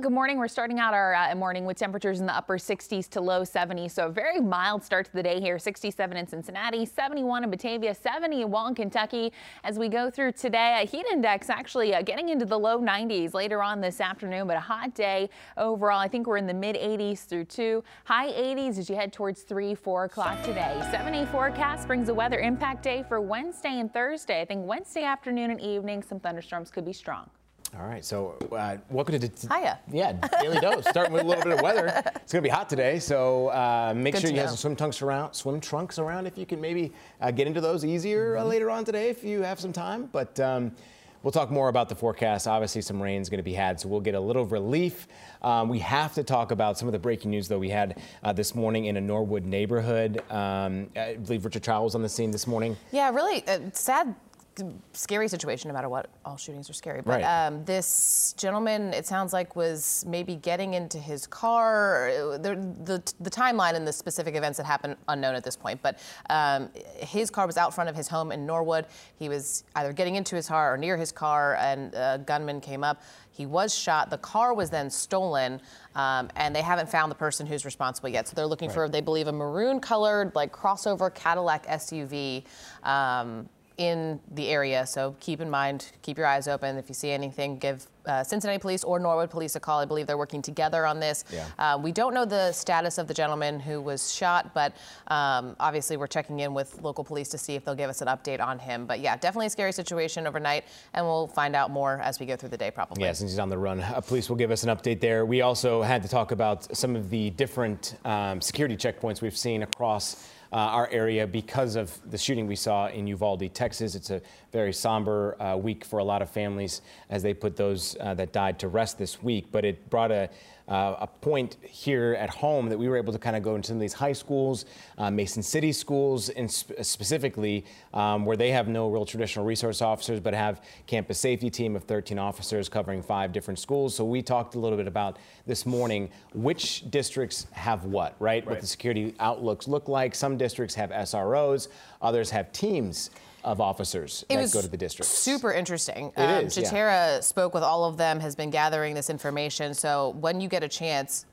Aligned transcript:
Good 0.00 0.12
morning. 0.12 0.38
We're 0.38 0.46
starting 0.46 0.78
out 0.78 0.94
our 0.94 1.12
uh, 1.12 1.34
morning 1.34 1.64
with 1.64 1.76
temperatures 1.76 2.20
in 2.20 2.26
the 2.26 2.36
upper 2.36 2.56
60s 2.56 3.08
to 3.08 3.20
low 3.20 3.40
70s. 3.40 3.90
So 3.90 4.06
a 4.06 4.08
very 4.08 4.40
mild 4.40 4.84
start 4.84 5.06
to 5.06 5.12
the 5.12 5.24
day 5.24 5.40
here. 5.40 5.58
67 5.58 6.16
in 6.16 6.24
Cincinnati, 6.24 6.86
71 6.86 7.42
in 7.42 7.50
Batavia, 7.50 7.92
70 7.92 8.42
in 8.42 8.50
Walton, 8.50 8.76
Kentucky. 8.76 9.32
As 9.64 9.76
we 9.76 9.88
go 9.88 10.08
through 10.08 10.32
today, 10.32 10.78
a 10.80 10.86
heat 10.86 11.04
index 11.10 11.50
actually 11.50 11.94
uh, 11.94 12.02
getting 12.02 12.28
into 12.28 12.44
the 12.44 12.56
low 12.56 12.78
90s 12.78 13.34
later 13.34 13.60
on 13.60 13.80
this 13.80 14.00
afternoon, 14.00 14.46
but 14.46 14.56
a 14.56 14.60
hot 14.60 14.94
day 14.94 15.28
overall. 15.56 15.98
I 15.98 16.06
think 16.06 16.28
we're 16.28 16.36
in 16.36 16.46
the 16.46 16.54
mid 16.54 16.76
80s 16.76 17.26
through 17.26 17.46
2, 17.46 17.82
high 18.04 18.30
80s 18.30 18.78
as 18.78 18.88
you 18.88 18.94
head 18.94 19.12
towards 19.12 19.42
3, 19.42 19.74
4 19.74 20.04
o'clock 20.04 20.40
today. 20.44 20.78
7 20.92 21.26
forecast 21.26 21.88
brings 21.88 22.08
a 22.08 22.14
weather 22.14 22.38
impact 22.38 22.84
day 22.84 23.04
for 23.08 23.20
Wednesday 23.20 23.80
and 23.80 23.92
Thursday. 23.92 24.42
I 24.42 24.44
think 24.44 24.64
Wednesday 24.64 25.02
afternoon 25.02 25.50
and 25.50 25.60
evening, 25.60 26.04
some 26.04 26.20
thunderstorms 26.20 26.70
could 26.70 26.84
be 26.84 26.92
strong. 26.92 27.28
All 27.76 27.86
right, 27.86 28.02
so 28.04 28.34
uh, 28.50 28.78
welcome 28.88 29.18
to 29.20 29.30
Hiya. 29.54 29.78
Yeah, 29.92 30.12
Daily 30.40 30.58
Dose. 30.58 30.86
Starting 30.86 31.12
with 31.12 31.22
a 31.22 31.26
little 31.26 31.44
bit 31.44 31.52
of 31.52 31.60
weather. 31.60 31.86
It's 32.28 32.32
going 32.32 32.42
to 32.42 32.48
be 32.48 32.54
hot 32.54 32.68
today, 32.68 32.98
so 32.98 33.48
uh, 33.48 33.94
make 33.96 34.14
Good 34.14 34.20
sure 34.22 34.30
you 34.30 34.36
know. 34.36 34.42
have 34.42 34.50
some 34.50 34.56
swim 34.58 34.76
trunks 34.76 35.00
around. 35.02 35.32
Swim 35.34 35.60
trunks 35.60 35.98
around 35.98 36.26
if 36.26 36.36
you 36.36 36.44
can 36.46 36.60
maybe 36.60 36.92
uh, 37.22 37.30
get 37.30 37.46
into 37.46 37.60
those 37.60 37.84
easier 37.84 38.34
Mm-hmm. 38.34 38.42
uh, 38.46 38.48
later 38.48 38.70
on 38.70 38.84
today 38.84 39.08
if 39.10 39.22
you 39.24 39.42
have 39.42 39.58
some 39.60 39.72
time. 39.72 40.08
But 40.12 40.38
um, 40.40 40.72
we'll 41.22 41.30
talk 41.32 41.50
more 41.50 41.68
about 41.70 41.88
the 41.88 41.94
forecast. 41.94 42.46
Obviously, 42.48 42.82
some 42.82 43.00
rain 43.02 43.20
is 43.22 43.28
going 43.30 43.38
to 43.38 43.42
be 43.44 43.54
had, 43.54 43.78
so 43.80 43.88
we'll 43.88 44.00
get 44.00 44.14
a 44.14 44.20
little 44.20 44.44
relief. 44.46 45.06
Um, 45.42 45.68
we 45.70 45.78
have 45.80 46.12
to 46.14 46.22
talk 46.24 46.50
about 46.50 46.76
some 46.78 46.88
of 46.88 46.92
the 46.92 46.98
breaking 46.98 47.30
news 47.30 47.48
though 47.48 47.58
we 47.58 47.70
had 47.70 47.98
uh, 48.24 48.32
this 48.32 48.54
morning 48.54 48.86
in 48.86 48.96
a 48.98 49.00
Norwood 49.00 49.44
neighborhood. 49.46 50.22
Um, 50.30 50.88
I 50.96 51.14
believe 51.14 51.44
Richard 51.44 51.62
Child 51.62 51.84
was 51.84 51.94
on 51.94 52.02
the 52.02 52.08
scene 52.10 52.30
this 52.30 52.46
morning. 52.46 52.76
Yeah, 52.92 53.10
really 53.10 53.46
uh, 53.48 53.58
sad, 53.72 54.14
scary 54.92 55.28
situation 55.28 55.68
no 55.68 55.74
matter 55.74 55.88
what. 55.88 56.08
All 56.24 56.36
shootings 56.36 56.68
are 56.70 56.74
scary. 56.74 57.00
But 57.02 57.22
Right. 57.22 57.46
um, 57.46 57.64
this 57.64 58.34
gentleman, 58.36 58.92
it 58.92 59.06
sounds 59.06 59.32
like, 59.32 59.56
was 59.56 60.04
maybe 60.06 60.36
getting 60.36 60.74
into 60.74 60.98
his 60.98 61.26
car. 61.26 62.10
The, 62.14 62.54
the, 62.84 63.12
the 63.20 63.30
timeline 63.30 63.74
and 63.74 63.86
the 63.86 63.92
specific 63.92 64.34
events 64.34 64.56
that 64.58 64.66
happened 64.66 64.96
unknown 65.08 65.34
at 65.34 65.44
this 65.44 65.56
point. 65.56 65.80
But 65.82 65.98
um, 66.30 66.70
his 66.96 67.30
car 67.30 67.46
was 67.46 67.56
out 67.56 67.74
front 67.74 67.90
of 67.90 67.96
his 67.96 68.08
home 68.08 68.32
in 68.32 68.46
Norwood. 68.46 68.86
He 69.16 69.28
was 69.28 69.64
either 69.76 69.92
getting 69.92 70.16
into 70.16 70.36
his 70.36 70.48
car 70.48 70.74
or 70.74 70.76
near 70.76 70.96
his 70.96 71.12
car, 71.12 71.56
and 71.56 71.94
a 71.94 72.22
gunman 72.24 72.60
came 72.60 72.84
up. 72.84 73.02
He 73.30 73.46
was 73.46 73.72
shot. 73.72 74.10
The 74.10 74.18
car 74.18 74.52
was 74.52 74.68
then 74.68 74.90
stolen, 74.90 75.60
um, 75.94 76.28
and 76.34 76.54
they 76.54 76.62
haven't 76.62 76.88
found 76.90 77.08
the 77.10 77.14
person 77.16 77.46
who's 77.46 77.64
responsible 77.64 78.08
yet. 78.08 78.26
So 78.26 78.34
they're 78.34 78.46
looking 78.46 78.68
for, 78.68 78.88
they 78.88 79.00
believe, 79.00 79.28
a 79.28 79.32
maroon-colored, 79.32 80.34
like 80.34 80.52
crossover 80.52 81.14
Cadillac 81.14 81.64
SUV. 81.66 82.42
Um, 82.82 83.48
in 83.78 84.20
the 84.30 84.48
area. 84.48 84.84
So 84.86 85.16
keep 85.20 85.40
in 85.40 85.48
mind, 85.48 85.92
keep 86.02 86.18
your 86.18 86.26
eyes 86.26 86.46
open. 86.46 86.76
If 86.76 86.88
you 86.88 86.94
see 86.94 87.12
anything, 87.12 87.58
give 87.58 87.86
uh, 88.08 88.24
Cincinnati 88.24 88.58
Police 88.58 88.84
or 88.84 88.98
Norwood 88.98 89.30
Police 89.30 89.54
a 89.56 89.60
call. 89.60 89.78
I 89.78 89.84
believe 89.84 90.06
they're 90.06 90.18
working 90.18 90.42
together 90.42 90.86
on 90.86 90.98
this. 90.98 91.24
Yeah. 91.30 91.46
Uh, 91.58 91.78
we 91.78 91.92
don't 91.92 92.14
know 92.14 92.24
the 92.24 92.52
status 92.52 92.98
of 92.98 93.06
the 93.06 93.14
gentleman 93.14 93.60
who 93.60 93.80
was 93.80 94.12
shot, 94.12 94.54
but 94.54 94.74
um, 95.08 95.54
obviously 95.60 95.96
we're 95.96 96.06
checking 96.06 96.40
in 96.40 96.54
with 96.54 96.80
local 96.82 97.04
police 97.04 97.28
to 97.28 97.38
see 97.38 97.54
if 97.54 97.64
they'll 97.64 97.74
give 97.74 97.90
us 97.90 98.00
an 98.00 98.08
update 98.08 98.40
on 98.40 98.58
him. 98.58 98.86
But 98.86 99.00
yeah, 99.00 99.16
definitely 99.16 99.46
a 99.46 99.50
scary 99.50 99.72
situation 99.72 100.26
overnight, 100.26 100.64
and 100.94 101.04
we'll 101.04 101.28
find 101.28 101.54
out 101.54 101.70
more 101.70 102.00
as 102.00 102.18
we 102.18 102.26
go 102.26 102.36
through 102.36 102.50
the 102.50 102.56
day, 102.56 102.70
probably. 102.70 103.04
Yeah, 103.04 103.12
since 103.12 103.30
he's 103.30 103.38
on 103.38 103.48
the 103.48 103.58
run, 103.58 103.80
uh, 103.80 104.00
police 104.00 104.28
will 104.28 104.36
give 104.36 104.50
us 104.50 104.62
an 104.64 104.74
update 104.74 105.00
there. 105.00 105.26
We 105.26 105.42
also 105.42 105.82
had 105.82 106.02
to 106.02 106.08
talk 106.08 106.32
about 106.32 106.76
some 106.76 106.96
of 106.96 107.10
the 107.10 107.30
different 107.30 107.96
um, 108.04 108.40
security 108.40 108.76
checkpoints 108.76 109.20
we've 109.20 109.36
seen 109.36 109.62
across 109.62 110.28
uh, 110.52 110.56
our 110.56 110.88
area 110.90 111.26
because 111.26 111.76
of 111.76 111.98
the 112.10 112.18
shooting 112.18 112.46
we 112.46 112.56
saw 112.56 112.88
in 112.88 113.06
Uvalde, 113.06 113.52
Texas. 113.52 113.94
It's 113.94 114.10
a 114.10 114.22
very 114.52 114.72
somber 114.72 115.40
uh, 115.40 115.56
week 115.56 115.84
for 115.84 115.98
a 115.98 116.04
lot 116.04 116.22
of 116.22 116.30
families 116.30 116.80
as 117.10 117.22
they 117.22 117.34
put 117.34 117.56
those 117.56 117.96
uh, 118.00 118.14
that 118.14 118.32
died 118.32 118.58
to 118.60 118.68
rest 118.68 118.98
this 118.98 119.22
week. 119.22 119.46
But 119.50 119.64
it 119.64 119.90
brought 119.90 120.10
a 120.10 120.30
uh, 120.68 120.96
a 121.00 121.06
point 121.06 121.56
here 121.62 122.14
at 122.18 122.28
home 122.28 122.68
that 122.68 122.78
we 122.78 122.88
were 122.88 122.96
able 122.96 123.12
to 123.12 123.18
kind 123.18 123.34
of 123.34 123.42
go 123.42 123.54
into 123.54 123.68
some 123.68 123.78
of 123.78 123.80
these 123.80 123.94
high 123.94 124.12
schools, 124.12 124.66
uh, 124.98 125.10
Mason 125.10 125.42
City 125.42 125.72
schools, 125.72 126.28
and 126.28 126.50
sp- 126.52 126.76
specifically 126.82 127.64
um, 127.94 128.26
where 128.26 128.36
they 128.36 128.50
have 128.50 128.68
no 128.68 128.88
real 128.88 129.06
traditional 129.06 129.46
resource 129.46 129.80
officers, 129.80 130.20
but 130.20 130.34
have 130.34 130.62
campus 130.86 131.18
safety 131.18 131.48
team 131.48 131.74
of 131.74 131.84
13 131.84 132.18
officers 132.18 132.68
covering 132.68 133.02
five 133.02 133.32
different 133.32 133.58
schools. 133.58 133.94
So 133.96 134.04
we 134.04 134.20
talked 134.20 134.56
a 134.56 134.58
little 134.58 134.76
bit 134.76 134.86
about 134.86 135.18
this 135.46 135.64
morning 135.64 136.10
which 136.34 136.90
districts 136.90 137.46
have 137.52 137.86
what, 137.86 138.14
right? 138.18 138.44
What 138.46 138.60
the 138.60 138.66
security 138.66 139.14
outlooks 139.20 139.68
look 139.68 139.88
like. 139.88 140.14
Some 140.14 140.36
districts 140.36 140.74
have 140.74 140.90
SROs, 140.90 141.68
others 142.02 142.30
have 142.30 142.52
teams 142.52 143.10
of 143.48 143.60
officers 143.60 144.24
It 144.28 144.34
that 144.34 144.42
was 144.42 144.52
go 144.52 144.60
to 144.60 144.68
the 144.68 144.76
district. 144.76 145.10
super 145.10 145.52
interesting. 145.52 146.12
It 146.16 146.20
um, 146.20 146.44
is, 146.44 146.56
yeah. 146.58 147.20
Spoke 147.20 147.54
with 147.54 147.62
all 147.62 147.84
of 147.84 147.96
them, 147.96 148.20
has 148.20 148.36
been 148.36 148.50
gathering 148.50 148.94
this 148.94 149.08
information. 149.10 149.74
So 149.74 150.10
when 150.20 150.40
you 150.40 150.48
get 150.48 150.62
a 150.62 150.68
chance, 150.68 151.24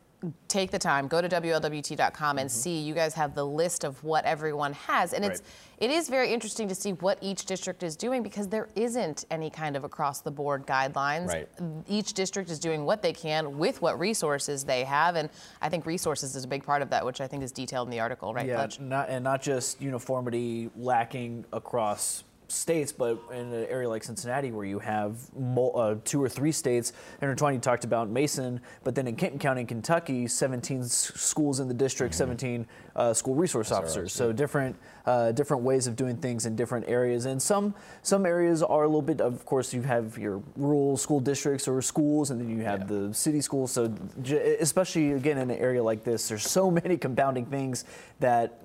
take 0.47 0.71
the 0.71 0.79
time, 0.79 1.07
go 1.07 1.21
to 1.21 1.29
WLWT.com 1.29 2.37
and 2.37 2.49
mm-hmm. 2.49 2.55
see. 2.55 2.79
You 2.79 2.93
guys 2.93 3.13
have 3.13 3.35
the 3.35 3.45
list 3.45 3.83
of 3.83 4.03
what 4.03 4.25
everyone 4.25 4.73
has, 4.73 5.13
and 5.13 5.25
it's 5.25 5.41
it 5.77 5.89
is 5.91 6.07
very 6.07 6.31
interesting 6.31 6.67
to 6.69 6.75
see 6.75 6.93
what 6.93 7.17
each 7.21 7.45
district 7.45 7.83
is 7.83 7.95
doing 7.95 8.23
because 8.23 8.47
there 8.47 8.69
isn't 8.75 9.25
any 9.29 9.49
kind 9.49 9.75
of 9.75 9.83
across 9.83 10.21
the 10.21 10.31
board 10.31 10.65
guidelines. 10.65 11.27
Right. 11.27 11.49
Each 11.87 12.13
district 12.13 12.49
is 12.49 12.59
doing 12.59 12.85
what 12.85 13.01
they 13.01 13.11
can 13.11 13.57
with 13.57 13.81
what 13.81 13.99
resources 13.99 14.63
they 14.63 14.83
have, 14.83 15.15
and 15.15 15.29
I 15.61 15.69
think 15.69 15.85
resources 15.85 16.35
is 16.35 16.43
a 16.43 16.47
big 16.47 16.63
part 16.63 16.81
of 16.81 16.89
that, 16.91 17.05
which 17.05 17.21
I 17.21 17.27
think 17.27 17.43
is 17.43 17.51
detailed 17.51 17.87
in 17.87 17.91
the 17.91 17.99
article, 17.99 18.33
right? 18.33 18.47
Yeah, 18.47 18.67
not, 18.79 19.09
and 19.09 19.23
not 19.23 19.41
just 19.41 19.81
uniformity 19.81 20.69
lacking 20.75 21.45
across 21.51 22.23
states, 22.47 22.91
but 22.91 23.17
in 23.31 23.51
an 23.53 23.65
area 23.69 23.89
like 23.89 24.03
Cincinnati 24.03 24.51
where 24.51 24.65
you 24.65 24.79
have 24.79 25.17
uh, 25.57 25.95
two 26.03 26.21
or 26.21 26.29
three 26.29 26.51
states 26.51 26.93
intertwined. 27.21 27.55
You 27.55 27.61
talked 27.61 27.83
about 27.83 28.09
Mason, 28.09 28.61
but 28.83 28.95
then 28.95 29.07
in 29.07 29.15
Kenton 29.15 29.39
County, 29.39 29.65
Kentucky, 29.65 30.27
17 30.27 30.81
s- 30.81 31.11
schools 31.15 31.59
in 31.59 31.67
the 31.67 31.73
district, 31.73 32.13
17 32.15 32.65
uh, 32.95 33.13
school 33.13 33.35
resource 33.35 33.71
officers. 33.71 34.13
So 34.13 34.31
different 34.31 34.75
uh, 35.05 35.31
different 35.33 35.61
ways 35.63 35.85
of 35.85 35.95
doing 35.95 36.17
things 36.17 36.45
in 36.47 36.55
different 36.55 36.87
areas, 36.87 37.25
and 37.25 37.39
some 37.41 37.75
some 38.01 38.25
areas 38.25 38.63
are 38.63 38.83
a 38.83 38.87
little 38.87 39.01
bit. 39.01 39.21
Of 39.21 39.45
course, 39.45 39.73
you 39.73 39.81
have 39.83 40.17
your 40.17 40.41
rural 40.55 40.97
school 40.97 41.19
districts 41.19 41.67
or 41.67 41.81
schools, 41.81 42.31
and 42.31 42.39
then 42.41 42.49
you 42.49 42.63
have 42.63 42.87
the 42.87 43.13
city 43.13 43.41
schools. 43.41 43.71
So 43.71 43.93
j- 44.21 44.57
especially 44.59 45.11
again 45.13 45.37
in 45.37 45.51
an 45.51 45.57
area 45.57 45.83
like 45.83 46.03
this, 46.03 46.27
there's 46.27 46.47
so 46.49 46.71
many 46.83 46.97
compounding 46.97 47.45
things 47.45 47.85
that 48.19 48.59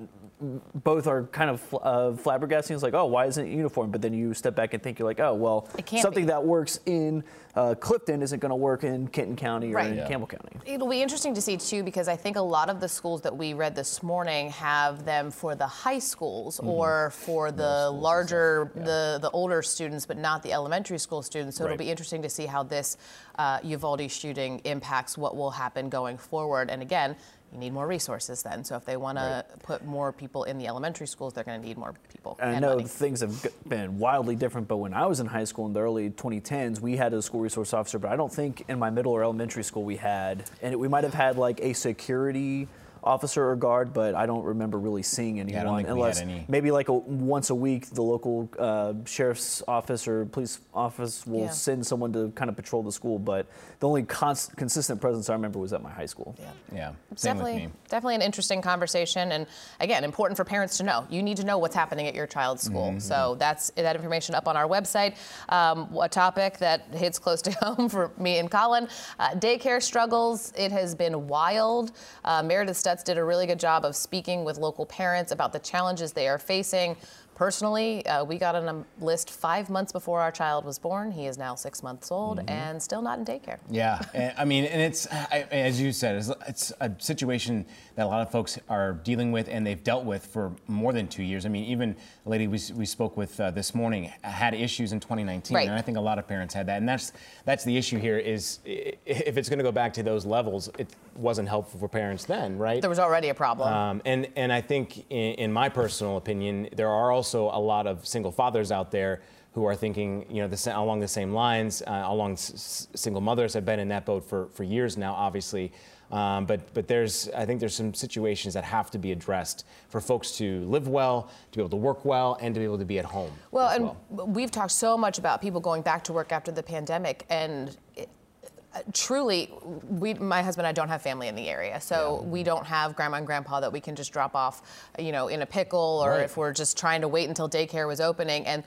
both 0.74 1.06
are 1.06 1.24
kind 1.24 1.50
of 1.50 1.74
uh, 1.74 2.16
flabbergasting. 2.22 2.70
It's 2.70 2.82
like, 2.82 2.94
oh, 2.94 3.04
why 3.04 3.26
isn't 3.26 3.46
it 3.46 3.50
uniform? 3.50 3.69
But 3.74 4.02
then 4.02 4.12
you 4.12 4.34
step 4.34 4.54
back 4.54 4.74
and 4.74 4.82
think, 4.82 4.98
you're 4.98 5.08
like, 5.08 5.20
oh, 5.20 5.34
well, 5.34 5.68
something 6.00 6.24
be. 6.24 6.28
that 6.28 6.44
works 6.44 6.80
in 6.86 7.24
uh, 7.56 7.74
Clifton 7.74 8.22
isn't 8.22 8.38
going 8.38 8.50
to 8.50 8.56
work 8.56 8.84
in 8.84 9.08
Kenton 9.08 9.34
County 9.34 9.72
or 9.72 9.76
Right. 9.76 9.90
in 9.90 9.96
Yeah. 9.98 10.06
Campbell 10.08 10.28
County. 10.28 10.56
It'll 10.66 10.88
be 10.88 11.02
interesting 11.02 11.34
to 11.34 11.40
see 11.42 11.56
too, 11.56 11.82
because 11.82 12.06
I 12.06 12.14
think 12.14 12.36
a 12.36 12.40
lot 12.40 12.70
of 12.70 12.78
the 12.80 12.88
schools 12.88 13.22
that 13.22 13.36
we 13.36 13.54
read 13.54 13.74
this 13.74 14.02
morning 14.04 14.50
have 14.50 15.04
them 15.04 15.30
for 15.32 15.54
the 15.56 15.66
high 15.66 15.98
schools 15.98 16.60
or 16.60 17.10
for 17.10 17.50
the 17.50 17.90
larger, 17.90 18.70
the 18.74 19.18
the 19.20 19.30
older 19.32 19.62
students, 19.62 20.06
but 20.06 20.16
not 20.16 20.42
the 20.44 20.52
elementary 20.52 20.98
school 20.98 21.22
students. 21.22 21.56
So 21.56 21.64
Right. 21.64 21.72
it'll 21.74 21.78
be 21.84 21.90
interesting 21.90 22.22
to 22.22 22.30
see 22.30 22.46
how 22.46 22.62
this 22.62 22.96
uh, 23.36 23.58
Uvalde 23.64 24.08
shooting 24.10 24.60
impacts 24.64 25.18
what 25.18 25.36
will 25.36 25.50
happen 25.50 25.88
going 25.88 26.18
forward. 26.18 26.70
And 26.70 26.82
again. 26.82 27.16
You 27.52 27.58
need 27.58 27.72
more 27.72 27.86
resources 27.86 28.42
then. 28.42 28.62
So 28.64 28.76
if 28.76 28.84
they 28.84 28.96
want 28.96 29.18
to 29.18 29.44
put 29.64 29.84
more 29.84 30.12
people 30.12 30.44
in 30.44 30.56
the 30.56 30.68
elementary 30.68 31.08
schools, 31.08 31.32
they're 31.32 31.44
going 31.44 31.60
to 31.60 31.66
need 31.66 31.76
more 31.76 31.94
people. 32.12 32.38
And 32.40 32.56
I 32.56 32.58
know 32.60 32.76
money. 32.76 32.88
things 32.88 33.20
have 33.20 33.46
been 33.68 33.98
wildly 33.98 34.36
different, 34.36 34.68
but 34.68 34.76
when 34.76 34.94
I 34.94 35.06
was 35.06 35.18
in 35.18 35.26
high 35.26 35.44
school 35.44 35.66
in 35.66 35.72
the 35.72 35.80
early 35.80 36.10
2010s, 36.10 36.80
we 36.80 36.96
had 36.96 37.12
a 37.12 37.20
school 37.20 37.40
resource 37.40 37.74
officer, 37.74 37.98
but 37.98 38.12
I 38.12 38.16
don't 38.16 38.32
think 38.32 38.64
in 38.68 38.78
my 38.78 38.90
middle 38.90 39.12
or 39.12 39.24
elementary 39.24 39.64
school 39.64 39.82
we 39.82 39.96
had, 39.96 40.48
and 40.62 40.76
we 40.76 40.86
might 40.86 41.02
have 41.02 41.14
had 41.14 41.36
like 41.36 41.60
a 41.60 41.72
security 41.72 42.68
officer 43.02 43.48
or 43.50 43.56
guard, 43.56 43.92
but 43.92 44.14
I 44.14 44.26
don't 44.26 44.44
remember 44.44 44.78
really 44.78 45.02
seeing 45.02 45.40
anyone 45.40 45.60
I 45.60 45.64
don't 45.64 45.76
think 45.76 45.86
we 45.86 45.90
had 45.90 45.96
unless 45.96 46.20
any. 46.20 46.44
maybe 46.48 46.70
like 46.70 46.88
a, 46.88 46.92
once 46.92 47.50
a 47.50 47.54
week 47.54 47.86
the 47.90 48.02
local 48.02 48.50
uh, 48.58 48.94
sheriff's 49.06 49.62
office 49.66 50.06
or 50.06 50.26
police 50.26 50.60
office 50.74 51.26
will 51.26 51.40
Yeah. 51.44 51.50
send 51.50 51.86
someone 51.86 52.12
to 52.12 52.30
kind 52.34 52.48
of 52.50 52.56
patrol 52.56 52.82
the 52.82 52.92
school. 52.92 53.18
But 53.18 53.46
the 53.78 53.88
only 53.88 54.02
cons- 54.02 54.50
consistent 54.56 55.00
presence 55.00 55.30
I 55.30 55.32
remember 55.32 55.58
was 55.58 55.72
at 55.72 55.82
my 55.82 55.90
high 55.90 56.06
school. 56.06 56.34
Yeah, 56.72 56.92
It's 57.10 57.22
same 57.22 57.36
with 57.38 57.46
definitely, 57.46 57.66
me. 57.68 57.72
definitely 57.88 58.14
an 58.16 58.22
interesting 58.22 58.60
conversation, 58.62 59.32
and 59.32 59.46
again, 59.80 60.04
important 60.04 60.36
for 60.36 60.44
parents 60.44 60.76
to 60.78 60.82
know. 60.82 61.06
You 61.10 61.22
need 61.22 61.36
to 61.38 61.44
know 61.44 61.58
what's 61.58 61.74
happening 61.74 62.06
at 62.06 62.14
your 62.14 62.26
child's 62.26 62.62
school. 62.62 62.90
Mm-hmm. 62.90 62.98
So 62.98 63.36
that's 63.38 63.70
that 63.76 63.96
information 63.96 64.34
up 64.34 64.46
on 64.46 64.56
our 64.56 64.68
website. 64.68 65.16
Um, 65.48 65.88
a 66.00 66.08
topic 66.08 66.58
that 66.58 66.82
hits 66.92 67.18
close 67.18 67.40
to 67.42 67.50
home 67.62 67.88
for 67.88 68.10
me 68.18 68.38
and 68.38 68.50
Colin: 68.50 68.88
uh, 69.18 69.30
daycare 69.30 69.82
struggles. 69.82 70.52
It 70.56 70.70
has 70.72 70.94
been 70.94 71.26
wild. 71.28 71.92
Uh, 72.24 72.42
Meredith 72.42 72.76
Stutz 72.90 73.04
did 73.04 73.18
a 73.18 73.24
really 73.24 73.46
good 73.46 73.60
job 73.60 73.84
of 73.84 73.94
speaking 73.94 74.42
with 74.42 74.58
local 74.58 74.84
parents 74.84 75.30
about 75.30 75.52
the 75.52 75.60
challenges 75.60 76.12
they 76.12 76.26
are 76.26 76.38
facing. 76.38 76.96
Personally, 77.40 78.04
uh, 78.04 78.22
we 78.22 78.36
got 78.36 78.54
on 78.54 78.68
a 78.68 79.02
list 79.02 79.30
five 79.30 79.70
months 79.70 79.92
before 79.92 80.20
our 80.20 80.30
child 80.30 80.62
was 80.62 80.78
born. 80.78 81.10
He 81.10 81.24
is 81.26 81.38
now 81.38 81.54
six 81.54 81.82
months 81.82 82.10
old 82.12 82.20
Mm-hmm. 82.40 82.50
and 82.50 82.82
still 82.82 83.00
not 83.00 83.18
in 83.18 83.24
daycare. 83.24 83.58
Yeah, 83.70 83.98
and, 84.14 84.34
I 84.36 84.44
mean, 84.44 84.66
and 84.66 84.80
it's 84.82 85.06
I, 85.10 85.46
as 85.50 85.80
you 85.80 85.90
said, 85.90 86.16
it's, 86.16 86.30
it's 86.46 86.72
a 86.82 86.90
situation 86.98 87.64
that 87.96 88.04
a 88.04 88.08
lot 88.08 88.20
of 88.20 88.30
folks 88.30 88.58
are 88.68 88.92
dealing 88.92 89.32
with, 89.32 89.48
and 89.48 89.66
they've 89.66 89.82
dealt 89.82 90.04
with 90.04 90.26
for 90.26 90.52
more 90.68 90.92
than 90.92 91.08
two 91.08 91.22
years. 91.22 91.46
I 91.46 91.48
mean, 91.48 91.64
even 91.64 91.96
a 92.26 92.28
lady 92.28 92.46
we, 92.46 92.60
we 92.74 92.84
spoke 92.84 93.16
with 93.16 93.40
uh, 93.40 93.50
this 93.50 93.74
morning 93.74 94.12
had 94.22 94.52
issues 94.52 94.92
in 94.92 95.00
2019, 95.00 95.54
Right. 95.54 95.66
and 95.66 95.74
I 95.74 95.80
think 95.80 95.96
a 95.96 96.00
lot 96.10 96.18
of 96.18 96.28
parents 96.28 96.52
had 96.52 96.66
that, 96.66 96.76
and 96.76 96.86
that's 96.86 97.12
that's 97.46 97.64
the 97.64 97.74
issue 97.74 97.98
here. 97.98 98.18
Is 98.18 98.58
if 98.66 99.38
it's 99.38 99.48
going 99.48 99.58
to 99.60 99.64
go 99.64 99.72
back 99.72 99.94
to 99.94 100.02
those 100.02 100.26
levels, 100.26 100.68
it 100.78 100.88
wasn't 101.16 101.48
helpful 101.48 101.80
for 101.80 101.88
parents 101.88 102.26
then, 102.26 102.58
right? 102.58 102.82
There 102.82 102.90
was 102.90 102.98
already 102.98 103.30
a 103.30 103.34
problem. 103.34 103.72
Um, 103.72 104.02
and 104.04 104.28
and 104.36 104.52
I 104.52 104.60
think, 104.60 105.06
in, 105.08 105.34
in 105.44 105.52
my 105.52 105.70
personal 105.70 106.18
opinion, 106.18 106.68
there 106.76 106.90
are 106.90 107.10
also 107.10 107.29
a 107.38 107.58
lot 107.58 107.86
of 107.86 108.06
single 108.06 108.32
fathers 108.32 108.72
out 108.72 108.90
there 108.90 109.20
who 109.52 109.64
are 109.64 109.74
thinking, 109.74 110.24
you 110.30 110.42
know, 110.42 110.48
the, 110.48 110.78
along 110.78 111.00
the 111.00 111.08
same 111.08 111.32
lines. 111.32 111.82
Uh, 111.82 112.04
along 112.06 112.32
s- 112.32 112.88
single 112.94 113.20
mothers 113.20 113.52
have 113.54 113.64
been 113.64 113.80
in 113.80 113.88
that 113.88 114.04
boat 114.04 114.28
for, 114.28 114.46
for 114.48 114.62
years 114.62 114.96
now, 114.96 115.12
obviously. 115.12 115.72
Um, 116.10 116.44
but 116.44 116.74
but 116.74 116.88
there's 116.88 117.28
I 117.36 117.46
think 117.46 117.60
there's 117.60 117.74
some 117.74 117.94
situations 117.94 118.54
that 118.54 118.64
have 118.64 118.90
to 118.90 118.98
be 118.98 119.12
addressed 119.12 119.64
for 119.88 120.00
folks 120.00 120.32
to 120.38 120.64
live 120.64 120.88
well, 120.88 121.30
to 121.52 121.56
be 121.56 121.62
able 121.62 121.70
to 121.70 121.76
work 121.76 122.04
well, 122.04 122.36
and 122.40 122.52
to 122.54 122.58
be 122.58 122.64
able 122.64 122.78
to 122.78 122.84
be 122.84 122.98
at 122.98 123.04
home. 123.04 123.30
Well, 123.52 123.68
and 123.68 123.84
well. 124.08 124.26
we've 124.26 124.50
talked 124.50 124.72
so 124.72 124.98
much 124.98 125.18
about 125.18 125.40
people 125.40 125.60
going 125.60 125.82
back 125.82 126.02
to 126.04 126.12
work 126.12 126.32
after 126.32 126.50
the 126.50 126.64
pandemic, 126.64 127.26
and 127.30 127.76
uh, 128.74 128.80
truly, 128.92 129.50
we, 129.88 130.14
my 130.14 130.42
husband 130.42 130.66
and 130.66 130.68
I 130.68 130.78
don't 130.80 130.88
have 130.88 131.02
family 131.02 131.28
in 131.28 131.34
the 131.34 131.48
area, 131.48 131.80
so 131.80 132.22
we 132.28 132.42
don't 132.42 132.66
have 132.66 132.94
grandma 132.94 133.16
and 133.16 133.26
grandpa 133.26 133.60
that 133.60 133.72
we 133.72 133.80
can 133.80 133.96
just 133.96 134.12
drop 134.12 134.34
off, 134.36 134.62
you 134.98 135.12
know, 135.12 135.28
in 135.28 135.42
a 135.42 135.46
pickle, 135.46 136.00
or 136.04 136.10
Right. 136.10 136.20
if 136.22 136.36
we're 136.36 136.52
just 136.52 136.76
trying 136.78 137.00
to 137.00 137.08
wait 137.08 137.28
until 137.28 137.48
daycare 137.48 137.86
was 137.86 138.00
opening. 138.00 138.46
And 138.46 138.62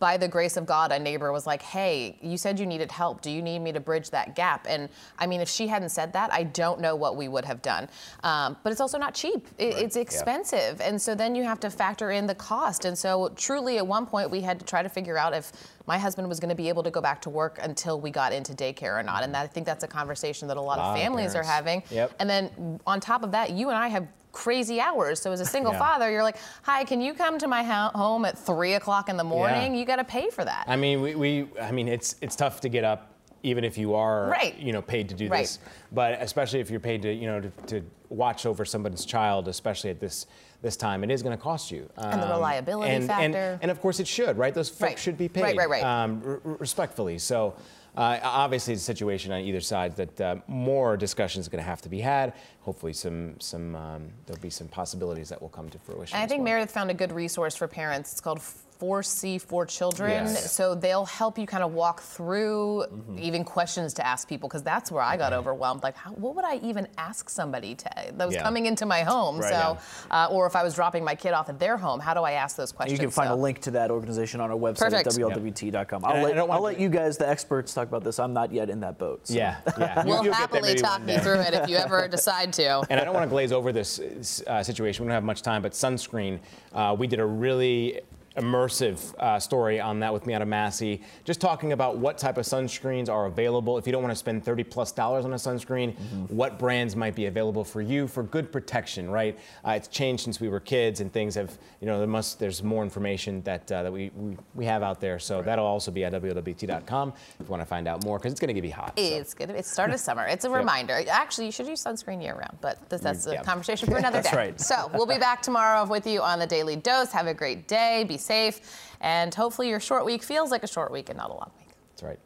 by 0.00 0.16
the 0.16 0.26
grace 0.26 0.56
of 0.56 0.66
God, 0.66 0.90
a 0.90 0.98
neighbor 0.98 1.30
was 1.30 1.46
like, 1.46 1.62
"Hey, 1.62 2.18
you 2.20 2.36
said 2.36 2.58
you 2.58 2.66
needed 2.66 2.90
help. 2.90 3.20
Do 3.20 3.30
you 3.30 3.40
need 3.40 3.60
me 3.60 3.70
to 3.70 3.78
bridge 3.78 4.10
that 4.10 4.34
gap?" 4.34 4.66
And 4.68 4.88
I 5.16 5.28
mean, 5.28 5.40
if 5.40 5.48
she 5.48 5.68
hadn't 5.68 5.90
said 5.90 6.12
that, 6.14 6.32
I 6.32 6.42
don't 6.42 6.80
know 6.80 6.96
what 6.96 7.14
we 7.14 7.28
would 7.28 7.44
have 7.44 7.62
done. 7.62 7.88
Um, 8.24 8.56
but 8.64 8.72
it's 8.72 8.80
also 8.80 8.98
not 8.98 9.14
cheap. 9.14 9.46
It, 9.58 9.76
It's 9.76 9.94
expensive, 9.94 10.80
and 10.80 11.00
so 11.00 11.14
then 11.14 11.36
you 11.36 11.44
have 11.44 11.60
to 11.60 11.70
factor 11.70 12.10
in 12.10 12.26
the 12.26 12.34
cost. 12.34 12.84
And 12.84 12.98
so, 12.98 13.28
truly, 13.36 13.78
at 13.78 13.86
one 13.86 14.06
point, 14.06 14.28
we 14.28 14.40
had 14.40 14.58
to 14.58 14.66
try 14.66 14.82
to 14.82 14.88
figure 14.88 15.16
out 15.16 15.34
if 15.34 15.52
my 15.90 15.98
husband 15.98 16.28
was 16.28 16.38
going 16.38 16.50
to 16.50 16.54
be 16.54 16.68
able 16.68 16.84
to 16.84 16.90
go 16.92 17.00
back 17.00 17.20
to 17.20 17.28
work 17.28 17.58
until 17.60 18.00
we 18.00 18.12
got 18.12 18.32
into 18.32 18.52
daycare 18.52 18.96
or 18.96 19.02
not. 19.02 19.24
And 19.24 19.34
that, 19.34 19.42
I 19.42 19.46
think 19.48 19.66
that's 19.66 19.82
a 19.82 19.88
conversation 19.88 20.46
that 20.46 20.56
a 20.56 20.60
lot, 20.60 20.78
Lot 20.78 20.90
of 20.90 20.94
of 20.94 21.02
families 21.02 21.34
are 21.34 21.42
having. 21.42 21.82
Yep. 21.90 22.12
And 22.20 22.30
then 22.30 22.78
on 22.86 23.00
top 23.00 23.24
of 23.24 23.32
that, 23.32 23.50
you 23.50 23.70
and 23.70 23.76
I 23.76 23.88
have 23.88 24.06
crazy 24.30 24.80
hours. 24.80 25.20
So 25.20 25.32
as 25.32 25.40
a 25.40 25.44
single 25.44 25.72
Yeah. 25.72 25.80
father, 25.80 26.08
you're 26.08 26.22
like, 26.22 26.36
"Hi, 26.62 26.84
can 26.84 27.00
you 27.00 27.12
come 27.12 27.38
to 27.38 27.48
my 27.48 27.64
ho- 27.64 27.90
home 27.98 28.24
at 28.24 28.38
three 28.38 28.74
o'clock 28.74 29.08
in 29.08 29.16
the 29.16 29.24
morning? 29.24 29.74
Yeah. 29.74 29.80
You 29.80 29.84
got 29.84 29.96
to 29.96 30.04
pay 30.04 30.30
for 30.30 30.44
that." 30.44 30.62
I 30.68 30.76
mean, 30.76 31.02
we, 31.02 31.16
we 31.16 31.48
I 31.60 31.72
mean, 31.72 31.88
it's 31.88 32.14
it's 32.20 32.36
tough 32.36 32.60
to 32.60 32.68
get 32.68 32.84
up, 32.84 33.09
even 33.42 33.64
if 33.64 33.78
you 33.78 33.94
are, 33.94 34.28
Right. 34.28 34.56
you 34.58 34.72
know, 34.72 34.82
paid 34.82 35.08
to 35.08 35.14
do 35.14 35.28
Right. 35.28 35.40
this. 35.42 35.58
But 35.92 36.20
especially 36.20 36.60
if 36.60 36.70
you're 36.70 36.80
paid 36.80 37.02
to, 37.02 37.12
you 37.12 37.26
know, 37.26 37.40
to, 37.40 37.50
to 37.66 37.82
watch 38.08 38.44
over 38.46 38.64
somebody's 38.64 39.04
child, 39.04 39.48
especially 39.48 39.90
at 39.90 40.00
this 40.00 40.26
this 40.62 40.76
time, 40.76 41.02
it 41.02 41.10
is 41.10 41.22
going 41.22 41.34
to 41.34 41.42
cost 41.42 41.70
you. 41.70 41.88
And 41.96 42.20
the 42.20 42.26
Um, 42.26 42.32
reliability 42.32 42.90
and, 42.92 43.04
and- 43.04 43.08
factor. 43.10 43.58
And, 43.62 43.70
of 43.70 43.80
course, 43.80 43.98
it 43.98 44.06
should, 44.06 44.36
right? 44.36 44.52
Those 44.52 44.68
folks 44.68 44.82
Right. 44.82 44.98
should 44.98 45.16
be 45.16 45.26
paid, 45.26 45.42
Right, 45.42 45.56
right, 45.56 45.70
right. 45.70 45.82
Um, 45.82 46.40
respectfully. 46.44 47.18
So. 47.18 47.54
Uh, 47.96 48.20
obviously, 48.22 48.72
the 48.74 48.78
situation 48.80 49.32
on 49.32 49.40
either 49.40 49.60
side 49.60 49.96
that 49.96 50.20
uh, 50.20 50.36
more 50.46 50.96
discussions 50.96 51.48
are 51.48 51.50
going 51.50 51.60
to 51.62 51.68
have 51.68 51.82
to 51.82 51.88
be 51.88 52.00
had. 52.00 52.34
Hopefully, 52.60 52.92
some 52.92 53.34
some 53.40 53.74
um, 53.74 54.10
there'll 54.26 54.40
be 54.40 54.48
some 54.48 54.68
possibilities 54.68 55.28
that 55.28 55.42
will 55.42 55.48
come 55.48 55.68
to 55.70 55.78
fruition. 55.80 56.14
And 56.14 56.22
I 56.22 56.28
think 56.28 56.38
well. 56.38 56.44
Meredith 56.52 56.70
found 56.70 56.92
a 56.92 56.94
good 56.94 57.10
resource 57.10 57.56
for 57.56 57.66
parents. 57.66 58.12
It's 58.12 58.20
called 58.20 58.40
4C 58.80 59.40
for 59.40 59.66
Children. 59.66 60.10
Yes. 60.26 60.52
So 60.52 60.74
they'll 60.74 61.04
help 61.04 61.38
you 61.38 61.46
kind 61.46 61.62
of 61.62 61.72
walk 61.72 62.00
through 62.02 62.84
Mm-hmm. 62.90 63.18
even 63.18 63.44
questions 63.44 63.94
to 63.94 64.06
ask 64.06 64.28
people 64.28 64.48
because 64.48 64.62
that's 64.62 64.90
where 64.90 65.02
I 65.02 65.16
got 65.16 65.32
overwhelmed. 65.32 65.82
Like, 65.82 65.96
how, 65.96 66.10
what 66.12 66.34
would 66.34 66.44
I 66.44 66.56
even 66.56 66.86
ask 66.98 67.28
somebody 67.28 67.74
to, 67.74 67.90
that 68.14 68.26
was 68.26 68.34
Yeah. 68.34 68.42
coming 68.42 68.66
into 68.66 68.86
my 68.86 69.02
home? 69.02 69.38
Right. 69.38 69.50
so, 69.52 69.78
uh, 70.10 70.28
or 70.30 70.46
if 70.46 70.56
I 70.56 70.62
was 70.62 70.74
dropping 70.74 71.04
my 71.04 71.14
kid 71.14 71.32
off 71.32 71.48
at 71.48 71.58
their 71.58 71.76
home, 71.76 72.00
how 72.00 72.14
do 72.14 72.20
I 72.20 72.32
ask 72.32 72.56
those 72.56 72.72
questions? 72.72 72.98
You 72.98 73.02
can 73.04 73.10
find 73.10 73.28
So- 73.28 73.34
a 73.34 73.36
link 73.36 73.60
to 73.62 73.70
that 73.72 73.90
organization 73.90 74.40
on 74.40 74.50
our 74.50 74.56
website 74.56 74.78
Perfect. 74.90 75.06
at 75.08 75.12
WLWT.com. 75.14 76.04
And 76.04 76.12
I- 76.12 76.16
I'll, 76.16 76.22
let, 76.22 76.38
I'll 76.50 76.62
let 76.62 76.80
you 76.80 76.88
guys, 76.88 77.16
the 77.18 77.28
experts, 77.28 77.74
talk 77.74 77.88
about 77.88 78.04
this. 78.04 78.18
I'm 78.18 78.32
not 78.32 78.52
yet 78.52 78.70
in 78.70 78.80
that 78.80 78.98
boat. 78.98 79.26
so. 79.26 79.34
Yeah, 79.34 79.56
yeah. 79.78 80.04
We'll 80.10 80.24
you'll 80.24 80.32
happily 80.34 80.74
talk 80.74 81.00
one 81.00 81.08
you 81.08 81.18
through 81.18 81.40
it 81.40 81.54
if 81.54 81.68
you 81.68 81.76
ever 81.76 82.08
decide 82.16 82.52
to. 82.54 82.82
And 82.90 83.00
I 83.00 83.04
don't 83.04 83.14
want 83.14 83.24
to 83.24 83.30
glaze 83.30 83.52
over 83.52 83.72
this 83.72 84.42
uh, 84.46 84.62
situation. 84.62 85.04
We 85.04 85.08
don't 85.08 85.14
have 85.14 85.24
much 85.24 85.42
time, 85.42 85.62
but 85.62 85.72
sunscreen. 85.72 86.38
Uh, 86.72 86.94
we 86.98 87.06
did 87.06 87.20
a 87.20 87.26
really 87.26 88.00
immersive 88.36 89.14
uh, 89.18 89.38
story 89.38 89.80
on 89.80 90.00
that 90.00 90.12
with 90.12 90.26
me 90.26 90.34
out 90.34 90.42
of 90.42 90.48
Massey, 90.48 91.02
just 91.24 91.40
talking 91.40 91.72
about 91.72 91.98
what 91.98 92.16
type 92.18 92.38
of 92.38 92.44
sunscreens 92.44 93.08
are 93.08 93.26
available. 93.26 93.76
If 93.78 93.86
you 93.86 93.92
don't 93.92 94.02
want 94.02 94.12
to 94.12 94.16
spend 94.18 94.44
30 94.44 94.64
plus 94.64 94.92
dollars 94.92 95.24
on 95.24 95.32
a 95.32 95.36
sunscreen, 95.36 95.94
what 96.30 96.58
brands 96.58 96.94
might 96.96 97.14
be 97.14 97.26
available 97.26 97.64
for 97.64 97.80
you 97.82 98.06
for 98.06 98.22
good 98.22 98.52
protection, 98.52 99.10
right? 99.10 99.38
Uh, 99.66 99.72
it's 99.72 99.88
changed 99.88 100.24
since 100.24 100.40
we 100.40 100.48
were 100.48 100.60
kids, 100.60 101.00
and 101.00 101.12
things 101.12 101.34
have, 101.34 101.58
you 101.80 101.86
know, 101.86 101.98
there 101.98 102.06
must 102.06 102.38
there's 102.38 102.62
more 102.62 102.82
information 102.84 103.42
that 103.42 103.70
uh, 103.72 103.82
that 103.82 103.92
we, 103.92 104.10
we 104.16 104.36
we 104.54 104.64
have 104.64 104.82
out 104.82 105.00
there. 105.00 105.18
So 105.18 105.42
that'll 105.42 105.66
also 105.66 105.90
be 105.90 106.04
at 106.04 106.12
WLWT.com 106.12 107.12
if 107.40 107.46
you 107.46 107.50
want 107.50 107.62
to 107.62 107.66
find 107.66 107.88
out 107.88 108.04
more, 108.04 108.18
because 108.18 108.32
it's 108.32 108.40
going 108.40 108.48
to 108.48 108.54
get 108.54 108.60
be 108.62 108.70
hot. 108.70 108.92
so. 108.96 109.02
It's 109.04 109.34
good. 109.34 109.50
It's 109.50 109.70
start 109.70 109.90
of 109.90 110.00
summer. 110.08 110.26
It's 110.26 110.44
a 110.44 110.50
reminder. 110.50 111.02
Actually, 111.10 111.46
you 111.46 111.52
should 111.52 111.66
use 111.66 111.82
sunscreen 111.82 112.22
year 112.22 112.34
round, 112.34 112.58
but 112.60 112.88
th- 112.90 113.02
that's 113.02 113.26
a 113.26 113.38
conversation 113.38 113.88
for 113.88 113.96
another 113.98 114.18
That's 114.18 114.30
day. 114.30 114.36
right. 114.36 114.60
So 114.60 114.90
we'll 114.94 115.06
be 115.06 115.18
back 115.18 115.42
tomorrow 115.42 115.84
with 115.84 116.06
you 116.06 116.20
on 116.22 116.38
the 116.38 116.46
Daily 116.46 116.76
Dose. 116.76 117.10
Have 117.12 117.26
a 117.26 117.34
great 117.34 117.66
day. 117.66 118.04
Be 118.04 118.18
safe, 118.20 118.60
and 119.00 119.34
hopefully 119.34 119.68
your 119.68 119.80
short 119.80 120.04
week 120.04 120.22
feels 120.22 120.50
like 120.50 120.62
a 120.62 120.68
short 120.68 120.92
week 120.92 121.08
and 121.08 121.18
not 121.18 121.30
a 121.30 121.34
long 121.34 121.50
week. 121.58 121.68
That's 121.90 122.02
right. 122.02 122.18